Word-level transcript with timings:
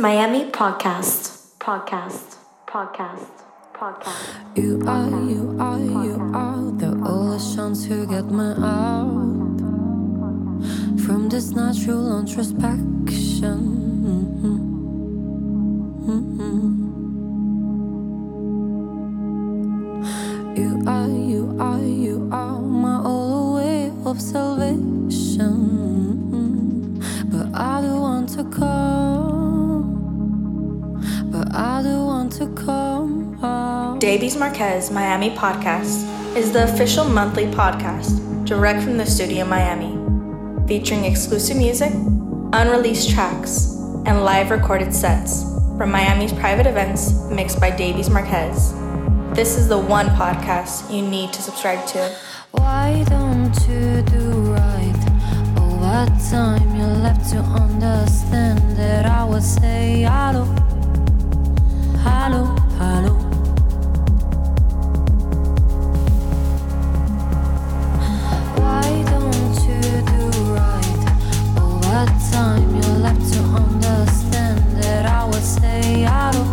Miami 0.00 0.48
Podcast. 0.48 1.60
Podcast. 1.60 2.38
Podcast. 2.66 3.44
Podcast. 3.76 4.32
You 4.56 4.80
are, 4.86 5.10
you 5.28 5.54
are, 5.60 5.78
you 5.78 6.16
are 6.32 6.72
the 6.80 6.96
chance 7.54 7.86
to 7.86 8.06
get 8.06 8.24
me 8.24 8.54
out 8.64 9.60
from 11.04 11.28
this 11.28 11.50
natural 11.50 12.18
introspection. 12.18 13.60
You 20.56 20.82
are, 20.86 21.08
you 21.12 21.56
are, 21.60 21.84
you 21.84 22.26
are 22.32 22.58
my 22.58 23.02
only 23.04 23.60
way 23.60 23.92
of 24.06 24.18
salvation. 24.18 25.50
But 27.28 27.52
I 27.52 27.82
don't 27.82 28.00
want 28.00 28.30
to 28.30 28.44
come. 28.44 29.29
I 31.62 31.82
don't 31.82 32.06
want 32.06 32.32
to 32.38 32.46
come 32.54 33.38
out. 33.44 34.00
Davies 34.00 34.34
Marquez 34.34 34.90
Miami 34.90 35.28
Podcast 35.28 36.34
is 36.34 36.52
the 36.52 36.64
official 36.64 37.04
monthly 37.04 37.44
podcast 37.48 38.46
direct 38.46 38.82
from 38.82 38.96
the 38.96 39.04
studio 39.04 39.44
Miami, 39.44 39.92
featuring 40.66 41.04
exclusive 41.04 41.58
music, 41.58 41.92
unreleased 42.54 43.10
tracks, 43.10 43.74
and 44.06 44.24
live 44.24 44.50
recorded 44.50 44.94
sets 44.94 45.42
from 45.76 45.90
Miami's 45.90 46.32
private 46.32 46.66
events 46.66 47.12
mixed 47.28 47.60
by 47.60 47.70
Davies 47.70 48.08
Marquez. 48.08 48.72
This 49.34 49.58
is 49.58 49.68
the 49.68 49.78
one 49.78 50.06
podcast 50.16 50.90
you 50.90 51.02
need 51.06 51.30
to 51.34 51.42
subscribe 51.42 51.86
to. 51.88 52.16
Why 52.52 53.04
don't 53.06 53.54
you 53.68 54.00
do 54.04 54.54
right? 54.54 55.04
Oh, 55.58 55.76
what 55.76 56.08
time 56.30 56.74
you 56.74 56.86
left 56.86 57.30
to 57.32 57.36
understand 57.36 58.60
that 58.78 59.04
I 59.04 59.26
would 59.26 59.42
say. 59.42 60.06
Why 60.06 60.32
don't 60.32 60.69
time 72.32 72.74
you 72.74 72.82
left 73.02 73.32
to 73.32 73.40
understand 73.40 74.58
that 74.82 75.06
I 75.06 75.24
would 75.26 75.42
say 75.42 76.02
hello, 76.02 76.04
hello, 76.08 76.49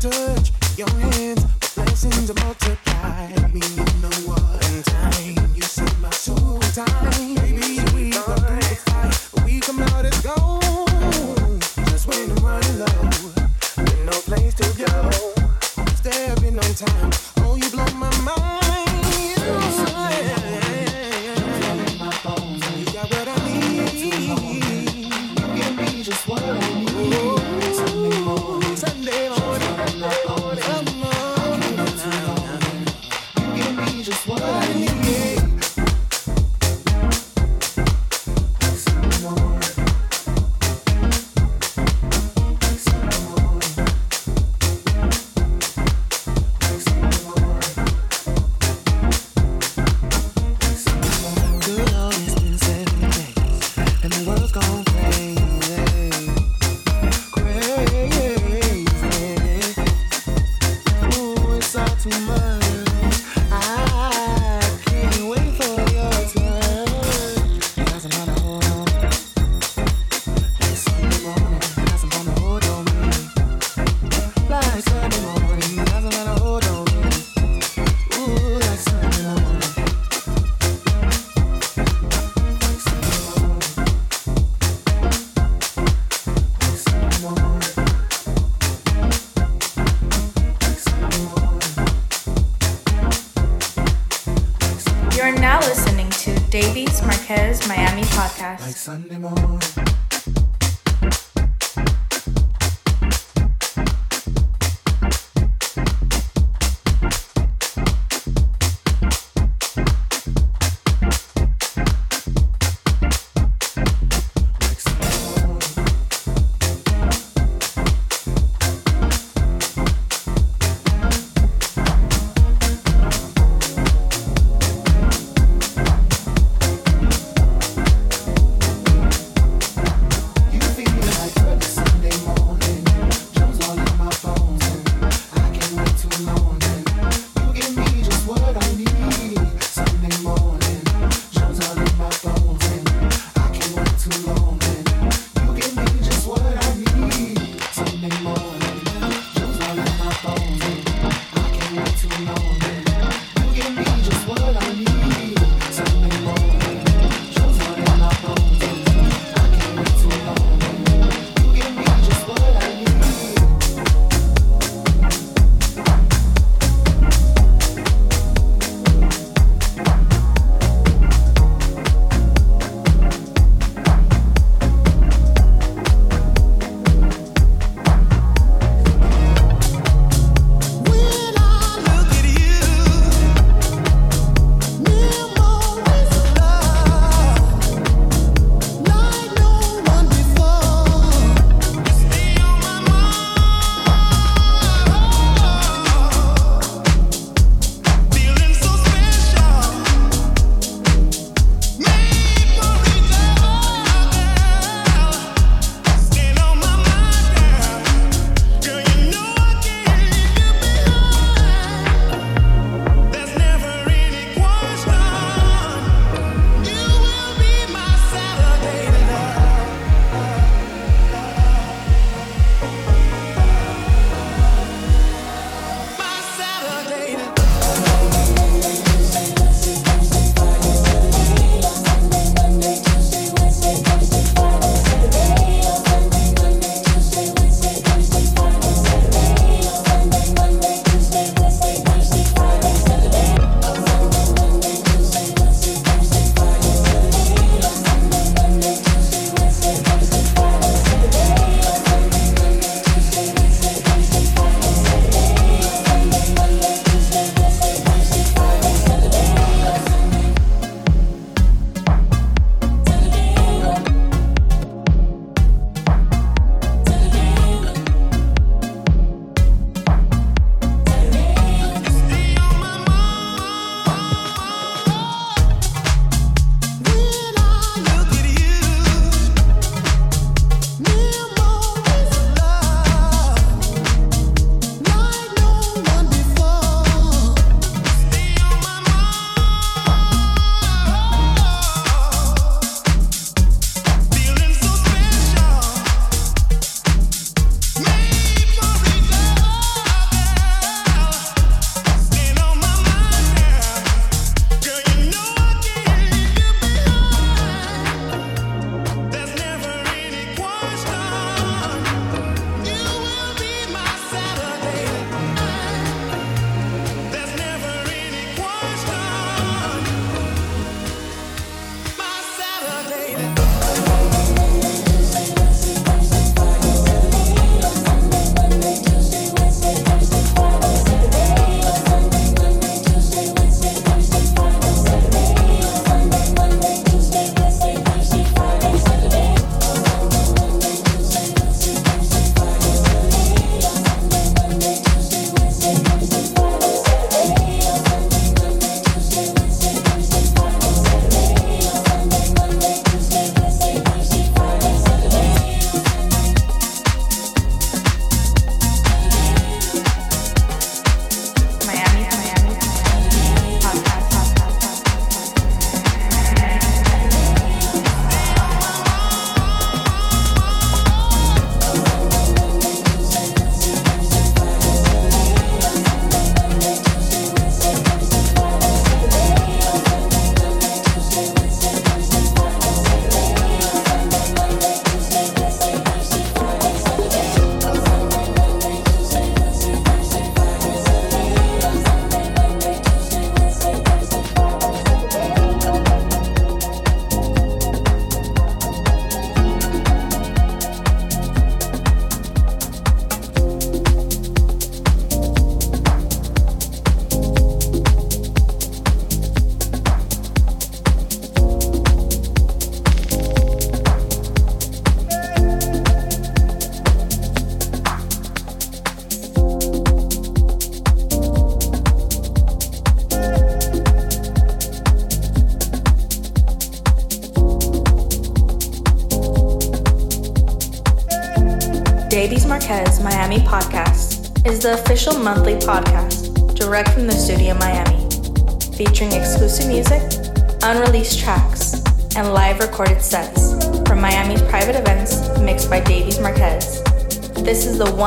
to 0.00 0.29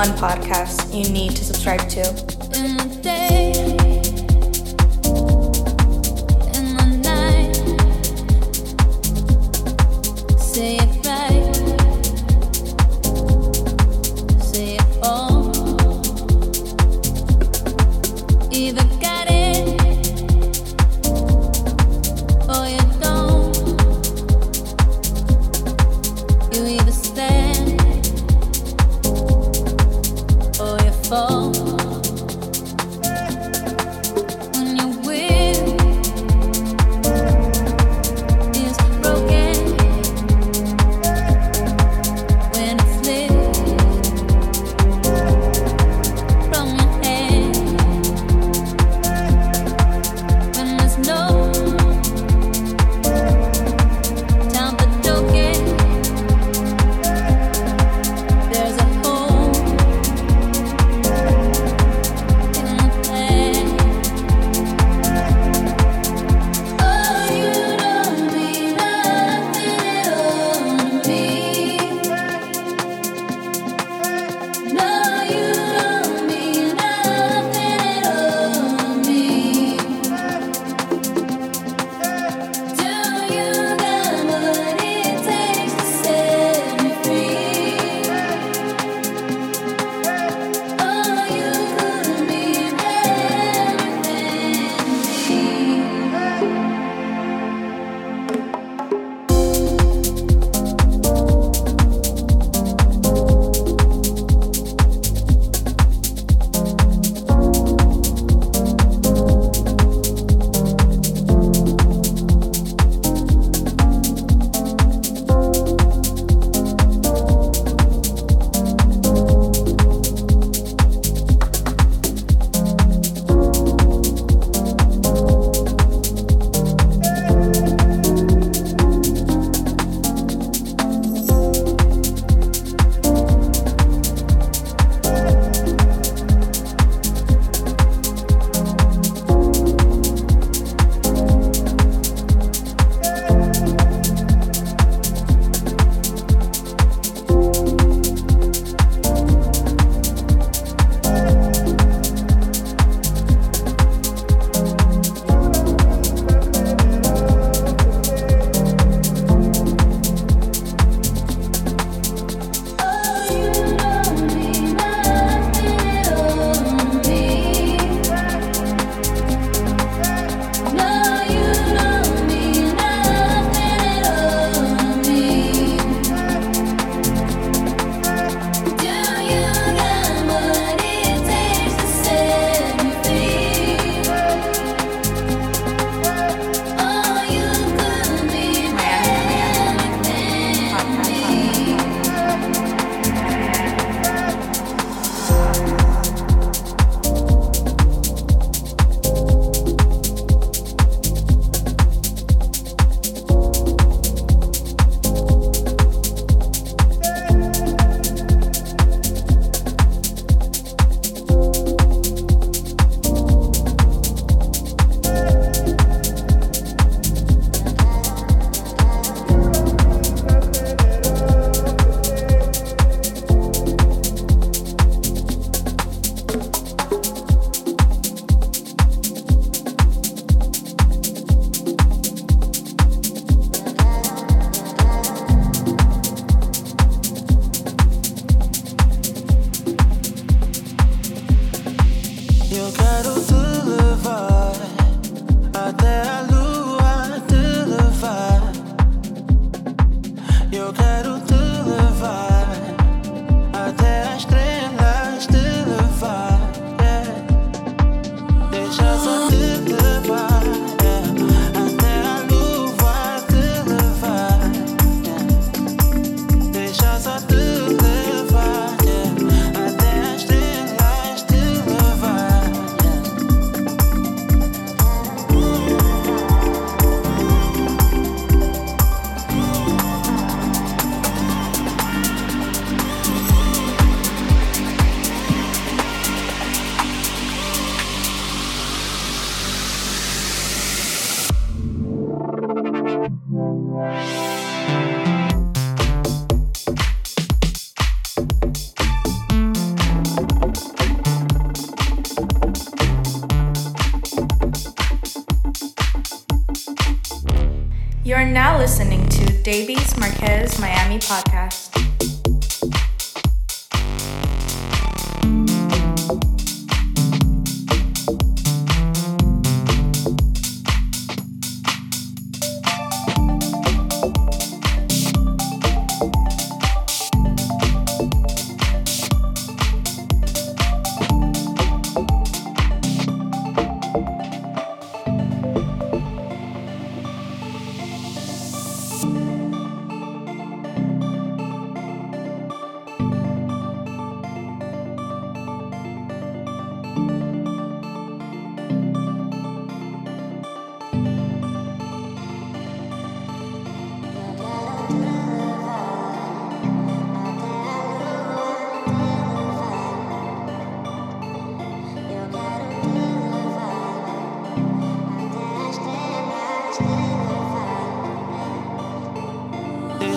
one 0.04 0.18
podcast 0.18 0.94
you 0.94 1.10
need 1.14 1.34
to 1.34 1.46
subscribe 1.46 1.88
to. 1.88 2.33
eu 250.64 250.72
quero 250.72 251.20
te 251.26 251.34
levar. 251.34 252.33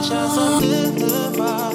Deixa 0.09 0.29
só 0.29 0.59
te 0.61 1.66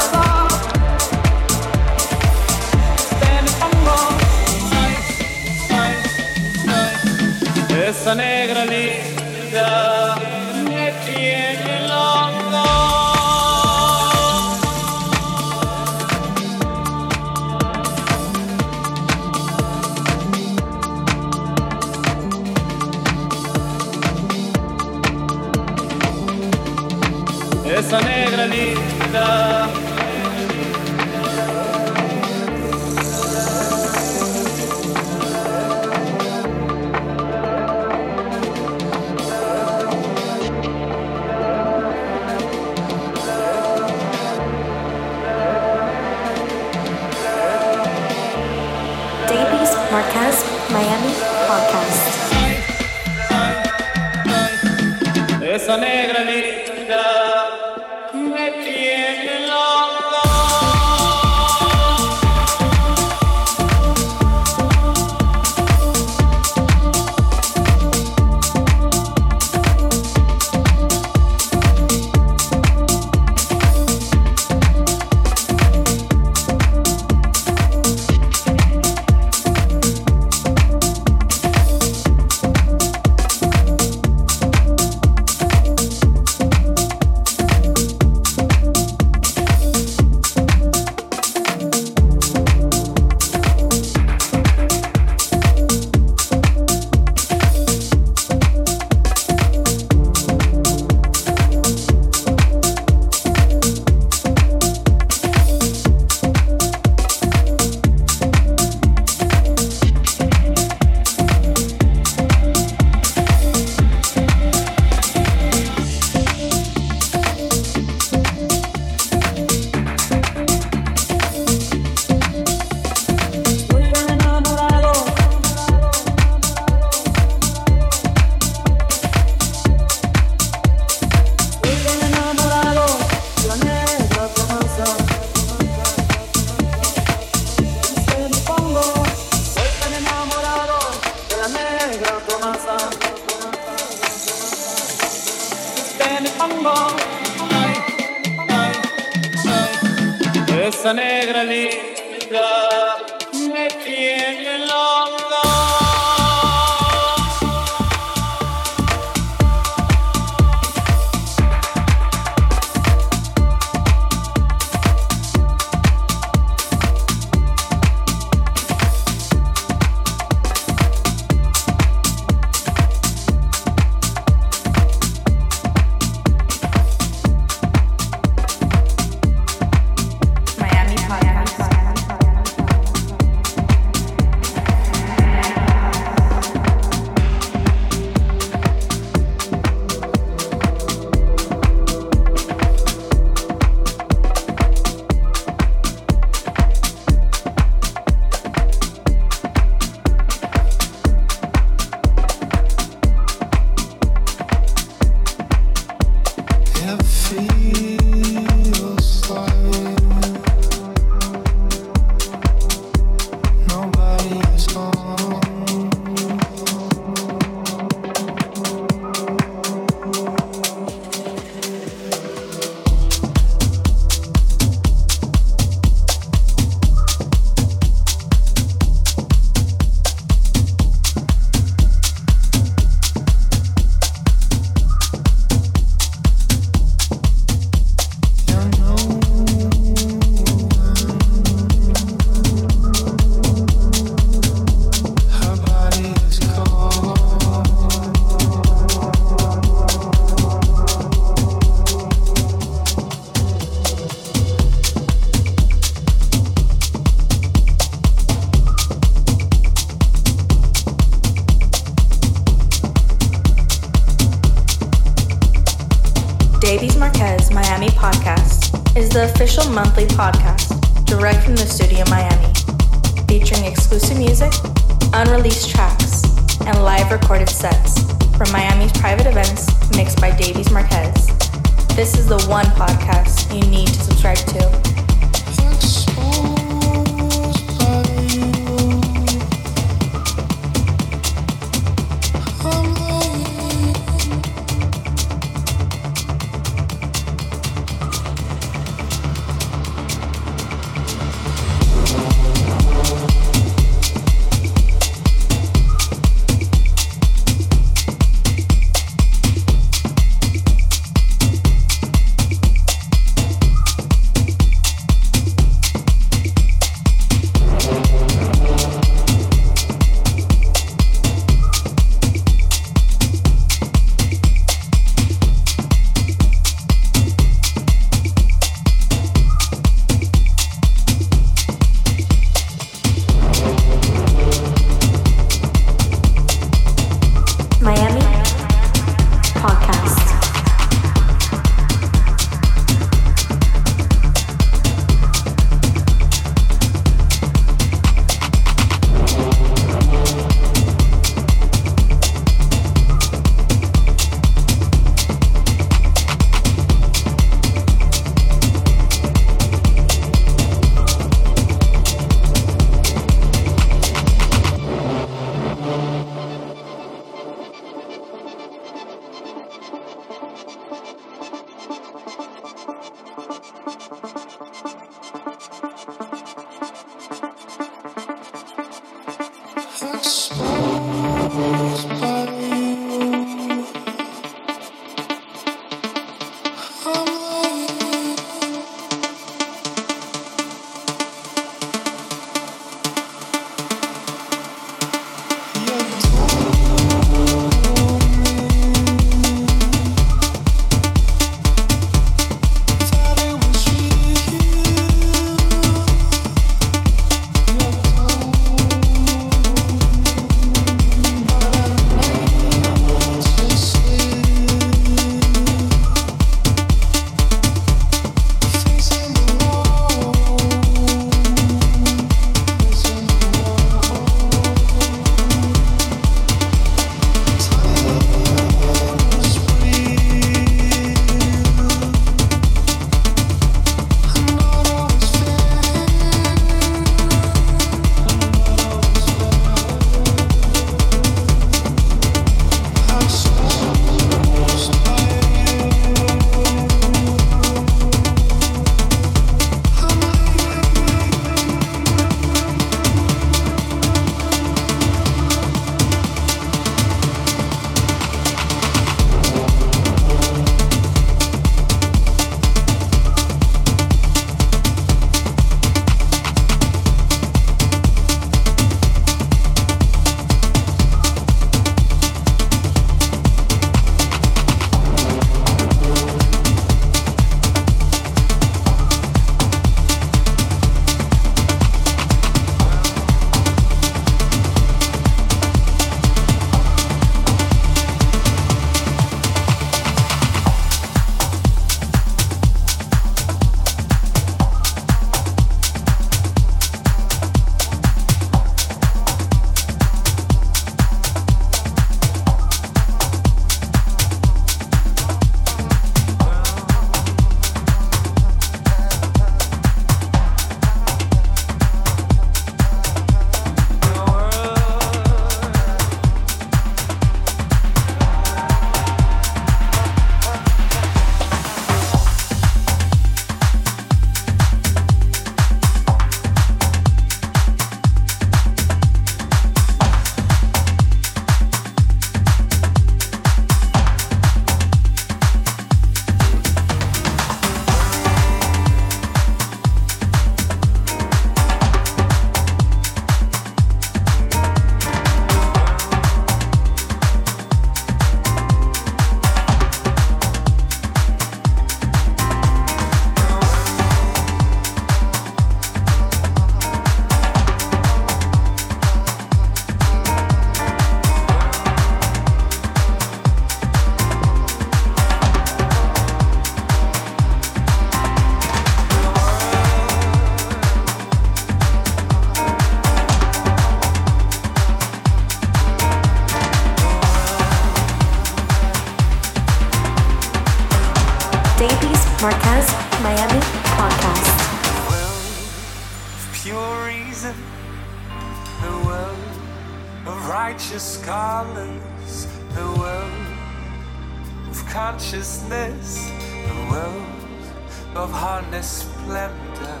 splendor, 599.28 600.00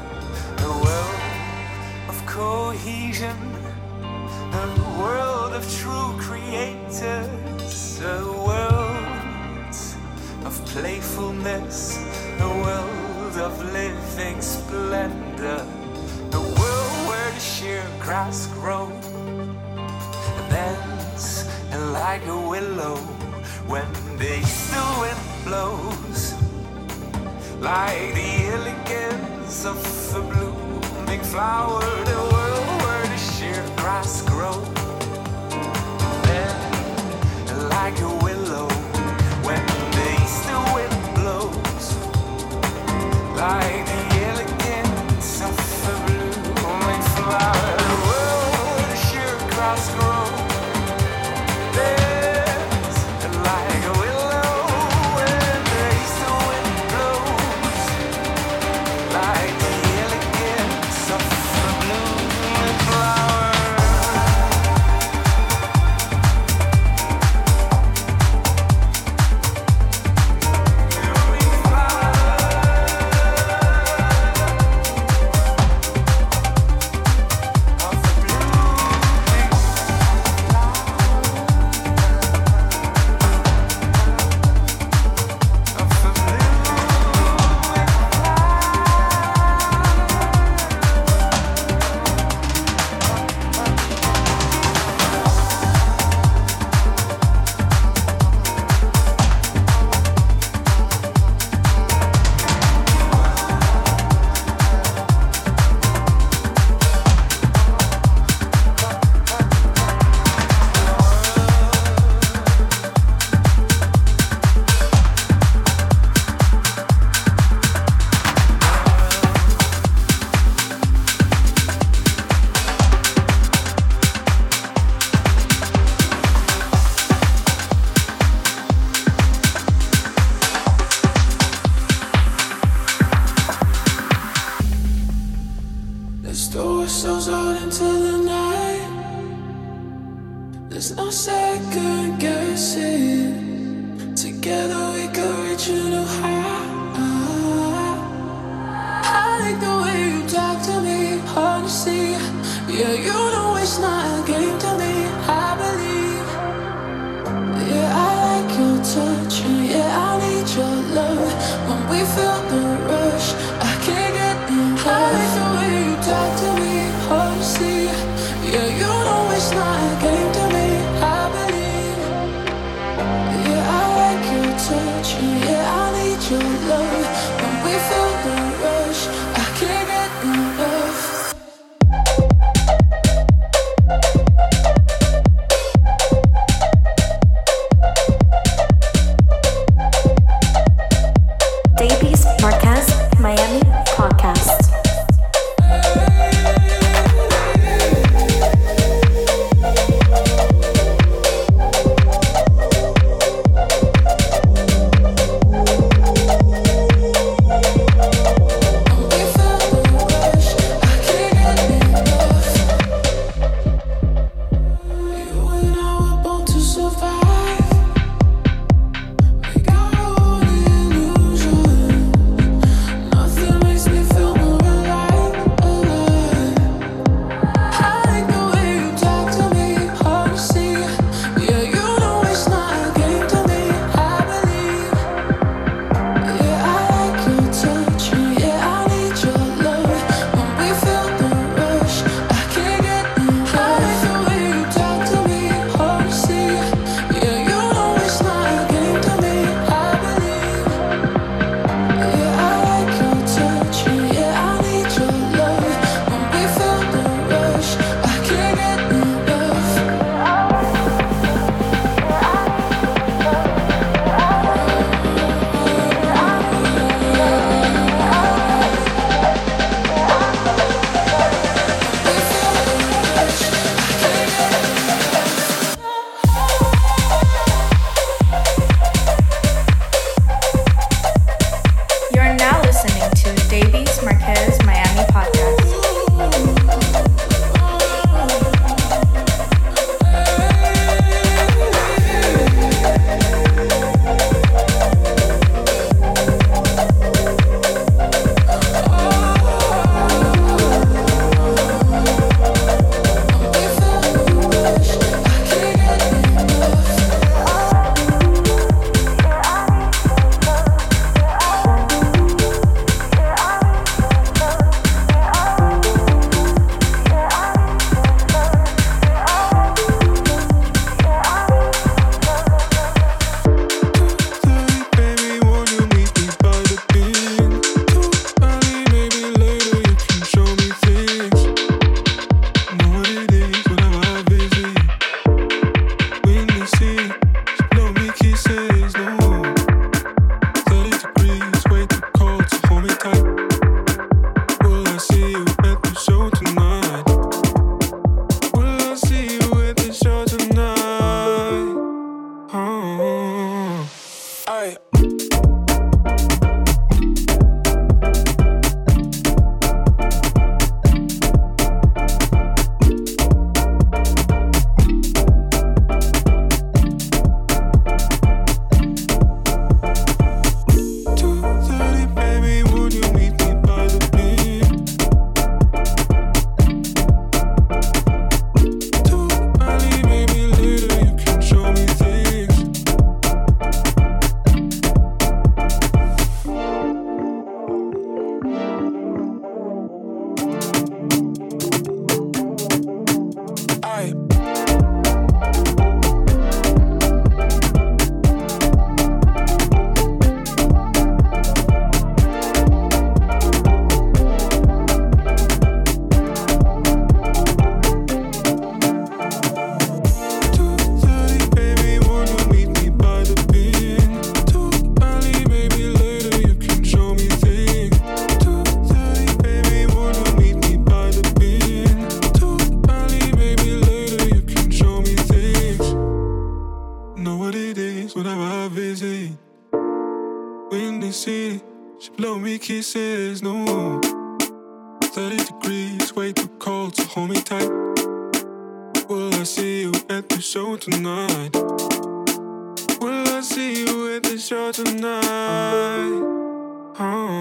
a 0.56 0.72
world 0.84 1.20
of 2.08 2.16
cohesion, 2.24 3.36
a 4.54 4.66
world 4.98 5.52
of 5.52 5.64
true 5.70 6.16
creators, 6.16 8.00
a 8.00 8.24
world 8.46 9.74
of 10.46 10.54
playfulness, 10.72 11.98
a 12.40 12.48
world 12.64 13.36
of 13.36 13.52
living 13.70 14.40
splendor, 14.40 15.60
a 16.32 16.40
world 16.40 16.94
where 17.08 17.30
the 17.32 17.40
sheer 17.40 17.84
grass 18.00 18.46
grows. 18.54 18.77
flowers. 31.38 31.97
When 430.70 431.00
they 431.00 431.12
see 431.12 431.56
it, 431.56 431.62
she 431.98 432.10
blow 432.10 432.38
me 432.38 432.58
kisses, 432.58 433.42
no 433.42 433.54
more. 433.54 434.00
30 435.02 435.36
degrees, 435.36 436.14
way 436.14 436.34
too 436.34 436.48
cold, 436.58 436.94
so 436.94 437.04
hold 437.04 437.30
me 437.30 437.40
tight. 437.40 437.70
Will 439.08 439.34
I 439.34 439.44
see 439.44 439.80
you 439.82 439.92
at 440.10 440.28
the 440.28 440.40
show 440.42 440.76
tonight? 440.76 441.56
Will 443.00 443.28
I 443.28 443.40
see 443.40 443.86
you 443.86 444.14
at 444.14 444.24
the 444.24 444.36
show 444.36 444.70
tonight? 444.70 446.22
Oh. 447.00 447.38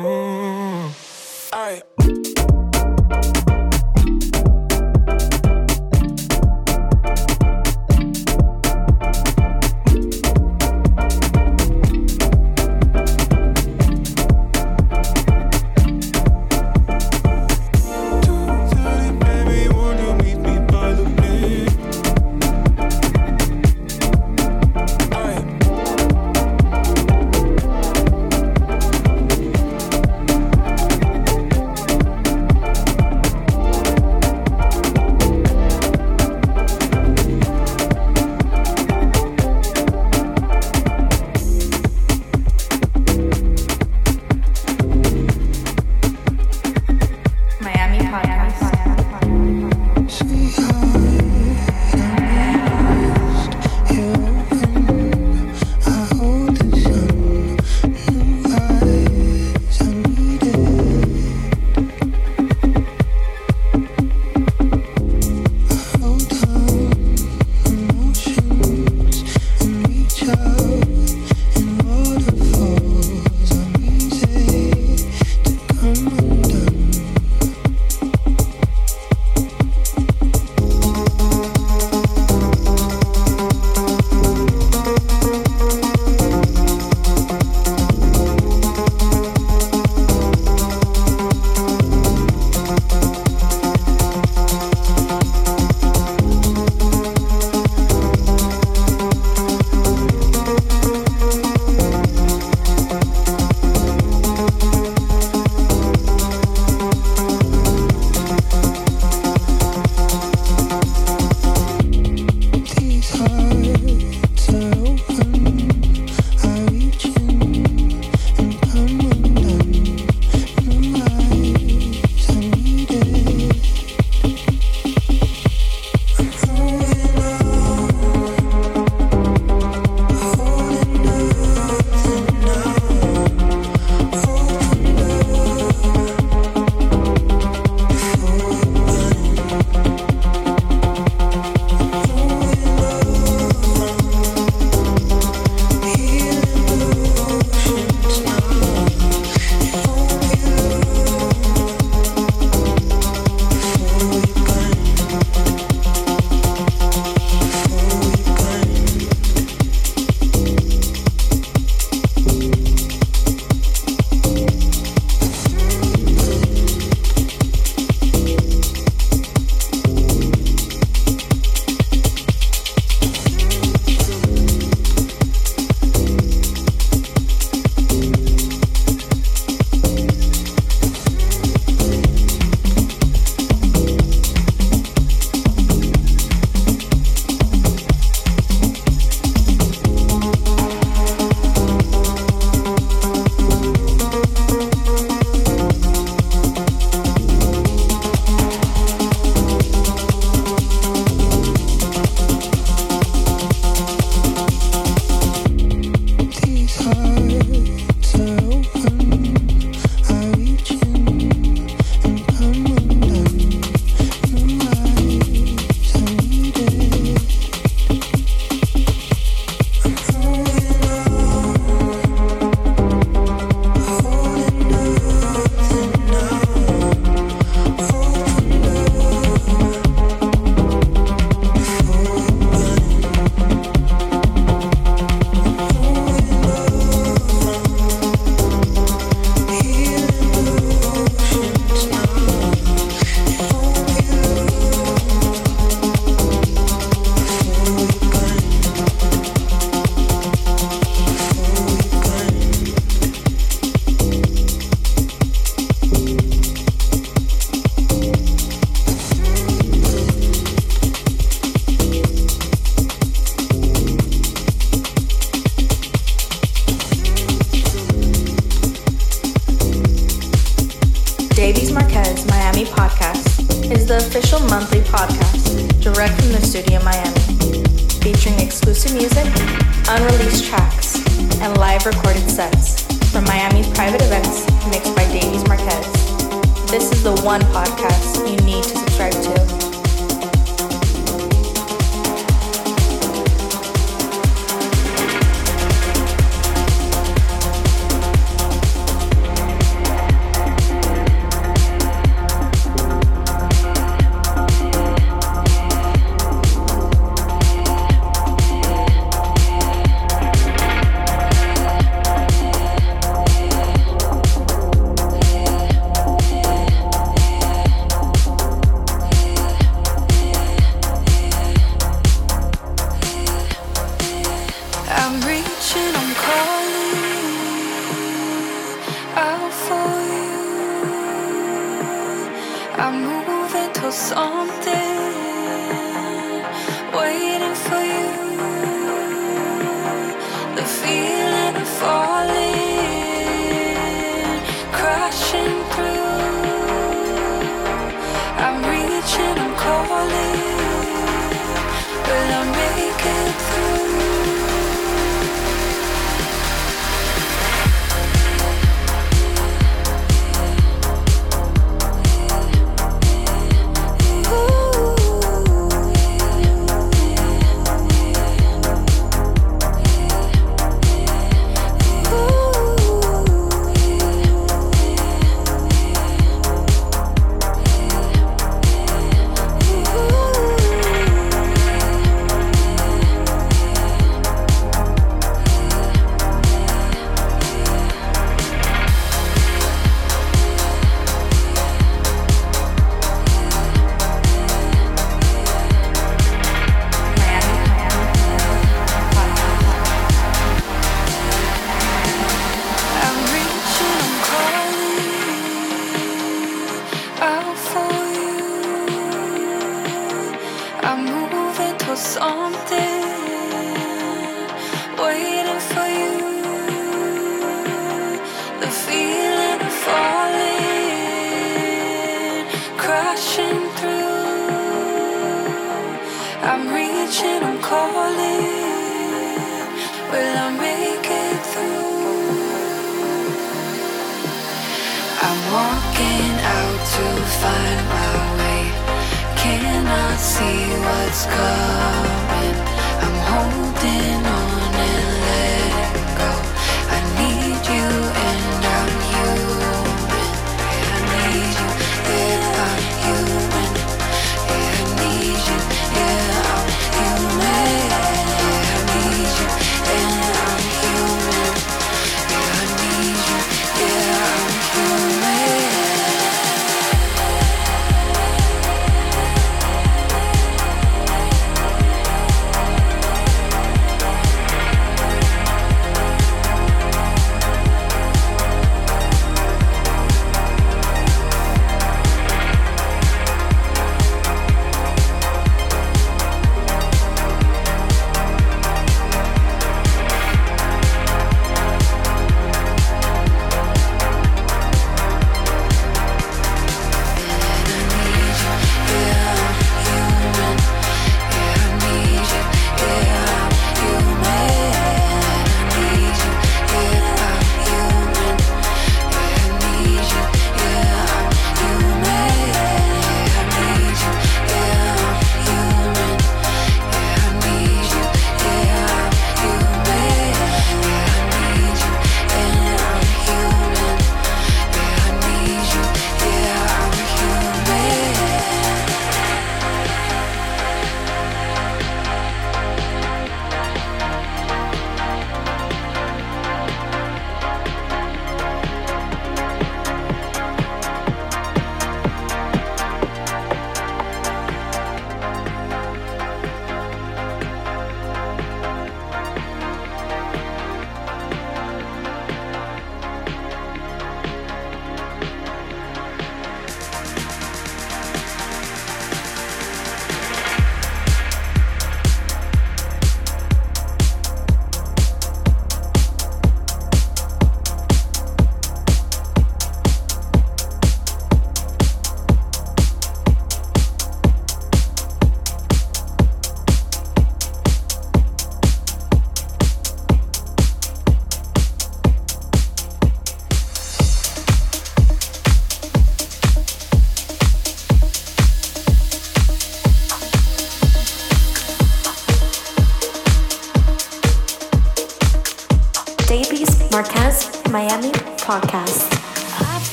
I'm 332.79 333.03
moving 333.03 333.73
to 333.73 333.91
some 333.91 334.56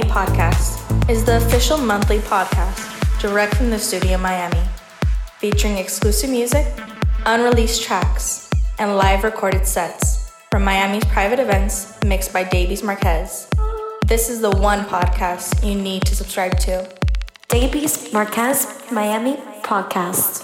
Miami 0.00 0.12
Podcast 0.12 1.10
is 1.10 1.24
the 1.24 1.36
official 1.36 1.76
monthly 1.76 2.18
podcast 2.20 3.20
direct 3.20 3.54
from 3.54 3.68
the 3.68 3.78
studio 3.78 4.16
Miami, 4.16 4.60
featuring 5.38 5.76
exclusive 5.76 6.30
music, 6.30 6.66
unreleased 7.26 7.82
tracks, 7.82 8.48
and 8.78 8.96
live 8.96 9.24
recorded 9.24 9.66
sets 9.66 10.32
from 10.50 10.64
Miami's 10.64 11.04
private 11.06 11.38
events 11.38 12.02
mixed 12.04 12.32
by 12.32 12.44
Davies 12.44 12.82
Marquez. 12.82 13.46
This 14.06 14.30
is 14.30 14.40
the 14.40 14.50
one 14.50 14.84
podcast 14.86 15.66
you 15.66 15.78
need 15.78 16.02
to 16.06 16.14
subscribe 16.14 16.58
to. 16.60 16.88
Davies 17.48 18.10
Marquez 18.12 18.82
Miami 18.90 19.36
Podcast. 19.62 20.39